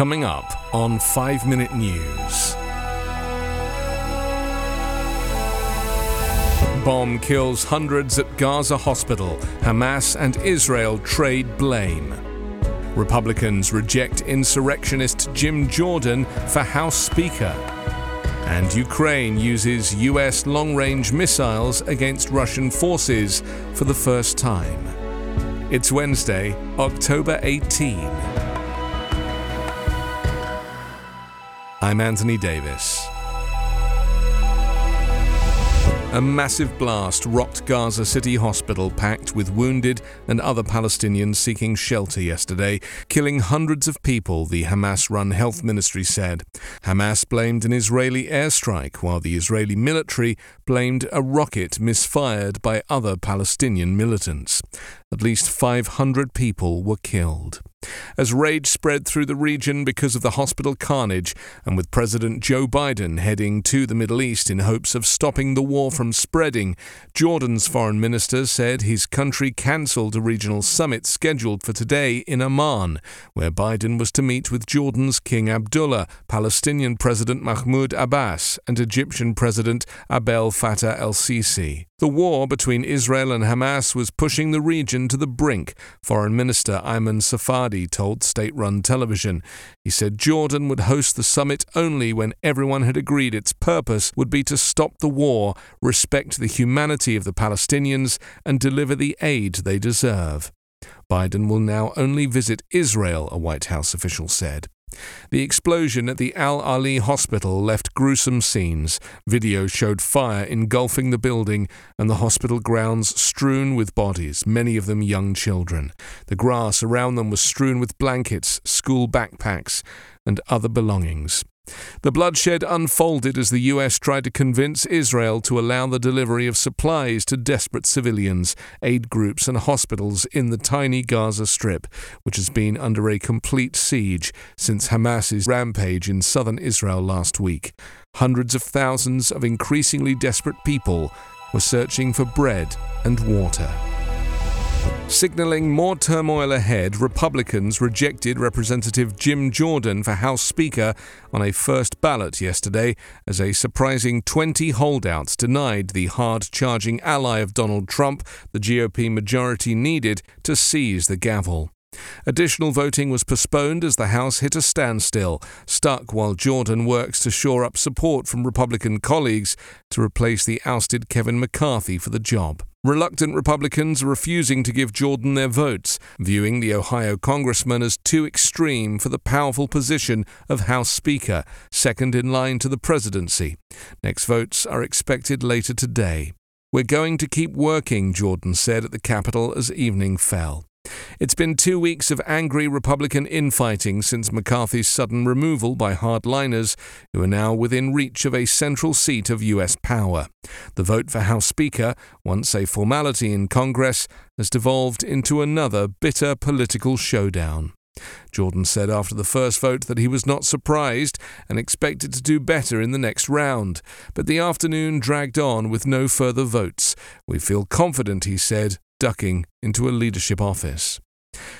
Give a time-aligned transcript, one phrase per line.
[0.00, 2.54] Coming up on 5 Minute News.
[6.86, 9.36] Bomb kills hundreds at Gaza hospital.
[9.60, 12.14] Hamas and Israel trade blame.
[12.96, 17.54] Republicans reject insurrectionist Jim Jordan for House Speaker.
[18.46, 23.42] And Ukraine uses US long range missiles against Russian forces
[23.74, 24.82] for the first time.
[25.70, 28.49] It's Wednesday, October 18.
[31.82, 33.08] I'm Anthony Davis.
[36.12, 42.20] A massive blast rocked Gaza City Hospital, packed with wounded and other Palestinians seeking shelter
[42.20, 46.42] yesterday, killing hundreds of people, the Hamas run health ministry said.
[46.82, 53.16] Hamas blamed an Israeli airstrike, while the Israeli military blamed a rocket misfired by other
[53.16, 54.60] Palestinian militants.
[55.10, 57.62] At least 500 people were killed.
[58.16, 62.66] As rage spread through the region because of the hospital carnage, and with President Joe
[62.66, 66.76] Biden heading to the Middle East in hopes of stopping the war from spreading,
[67.14, 73.00] Jordan's foreign minister said his country cancelled a regional summit scheduled for today in Amman,
[73.32, 79.34] where Biden was to meet with Jordan's King Abdullah, Palestinian President Mahmoud Abbas, and Egyptian
[79.34, 81.86] President Abdel Fattah el Sisi.
[82.00, 86.80] The war between Israel and Hamas was pushing the region to the brink, Foreign Minister
[86.82, 89.42] Ayman Safadi told state run television.
[89.84, 94.30] He said Jordan would host the summit only when everyone had agreed its purpose would
[94.30, 99.56] be to stop the war, respect the humanity of the Palestinians, and deliver the aid
[99.56, 100.52] they deserve.
[101.10, 104.68] Biden will now only visit Israel, a White House official said.
[105.30, 109.00] The explosion at the Al Ahli hospital left gruesome scenes.
[109.26, 111.68] Video showed fire engulfing the building
[111.98, 115.92] and the hospital grounds strewn with bodies, many of them young children.
[116.26, 119.82] The grass around them was strewn with blankets, school backpacks,
[120.26, 121.44] and other belongings.
[122.02, 126.56] The bloodshed unfolded as the US tried to convince Israel to allow the delivery of
[126.56, 131.86] supplies to desperate civilians, aid groups, and hospitals in the tiny Gaza Strip,
[132.22, 137.72] which has been under a complete siege since Hamas's rampage in southern Israel last week.
[138.16, 141.12] Hundreds of thousands of increasingly desperate people
[141.52, 143.70] were searching for bread and water.
[145.10, 150.94] Signaling more turmoil ahead, Republicans rejected Representative Jim Jordan for House Speaker
[151.32, 152.94] on a first ballot yesterday
[153.26, 159.12] as a surprising 20 holdouts denied the hard charging ally of Donald Trump the GOP
[159.12, 161.70] majority needed to seize the gavel.
[162.24, 167.30] Additional voting was postponed as the House hit a standstill, stuck while Jordan works to
[167.30, 169.56] shore up support from Republican colleagues
[169.90, 172.62] to replace the ousted Kevin McCarthy for the job.
[172.82, 178.24] Reluctant Republicans are refusing to give Jordan their votes, viewing the Ohio congressman as too
[178.24, 183.58] extreme for the powerful position of House Speaker, second in line to the presidency.
[184.02, 186.32] Next votes are expected later today.
[186.72, 190.64] We're going to keep working, Jordan said at the Capitol as evening fell.
[191.20, 196.76] It's been two weeks of angry Republican infighting since McCarthy's sudden removal by hardliners,
[197.12, 199.76] who are now within reach of a central seat of U.S.
[199.82, 200.28] power.
[200.76, 204.08] The vote for House Speaker, once a formality in Congress,
[204.38, 207.74] has devolved into another bitter political showdown.
[208.32, 211.18] Jordan said after the first vote that he was not surprised
[211.50, 213.82] and expected to do better in the next round.
[214.14, 216.96] But the afternoon dragged on with no further votes.
[217.28, 221.00] We feel confident, he said, ducking into a leadership office.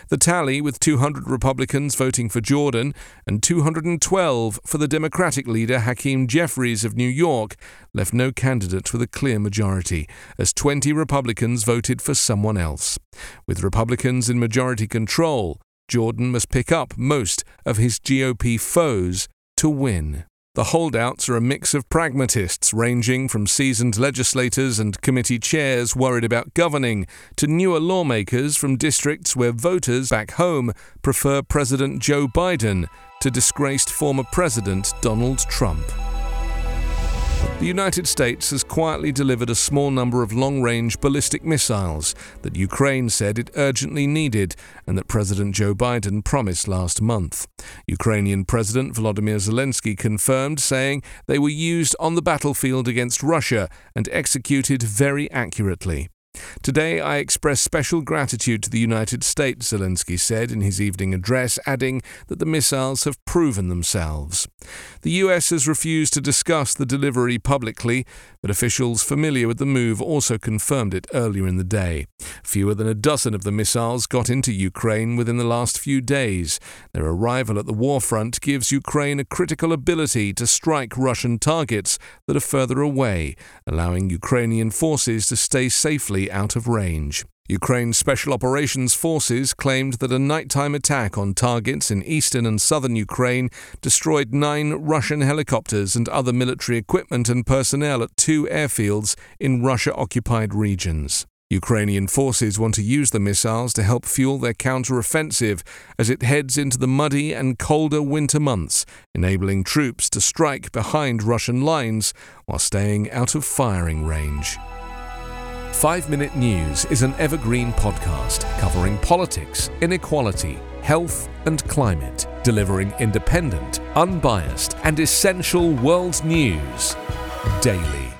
[0.08, 2.92] The tally, with 200 Republicans voting for Jordan
[3.26, 7.56] and 212 for the Democratic leader Hakeem Jeffries of New York,
[7.94, 10.08] left no candidate with a clear majority,
[10.38, 12.98] as 20 Republicans voted for someone else.
[13.46, 19.68] With Republicans in majority control, Jordan must pick up most of his GOP foes to
[19.68, 20.24] win.
[20.60, 26.22] The holdouts are a mix of pragmatists, ranging from seasoned legislators and committee chairs worried
[26.22, 32.88] about governing, to newer lawmakers from districts where voters back home prefer President Joe Biden
[33.22, 36.09] to disgraced former President Donald Trump.
[37.60, 42.56] The United States has quietly delivered a small number of long range ballistic missiles that
[42.56, 47.46] Ukraine said it urgently needed and that President Joe Biden promised last month.
[47.86, 54.08] Ukrainian President Volodymyr Zelensky confirmed, saying they were used on the battlefield against Russia and
[54.10, 56.08] executed very accurately.
[56.62, 61.58] Today, I express special gratitude to the United States, Zelensky said in his evening address,
[61.66, 64.46] adding that the missiles have proven themselves.
[65.02, 68.06] The US has refused to discuss the delivery publicly,
[68.42, 72.06] but officials familiar with the move also confirmed it earlier in the day.
[72.42, 76.58] Fewer than a dozen of the missiles got into Ukraine within the last few days.
[76.92, 81.98] Their arrival at the war front gives Ukraine a critical ability to strike Russian targets
[82.26, 87.24] that are further away, allowing Ukrainian forces to stay safely out of range.
[87.50, 92.94] Ukraine's Special Operations Forces claimed that a nighttime attack on targets in eastern and southern
[92.94, 93.50] Ukraine
[93.80, 99.92] destroyed nine Russian helicopters and other military equipment and personnel at two airfields in Russia
[99.96, 101.26] occupied regions.
[101.50, 105.64] Ukrainian forces want to use the missiles to help fuel their counter-offensive
[105.98, 111.24] as it heads into the muddy and colder winter months, enabling troops to strike behind
[111.24, 112.14] Russian lines
[112.46, 114.56] while staying out of firing range.
[115.72, 123.80] 5 Minute News is an evergreen podcast covering politics, inequality, health, and climate, delivering independent,
[123.94, 126.96] unbiased, and essential world news
[127.62, 128.19] daily.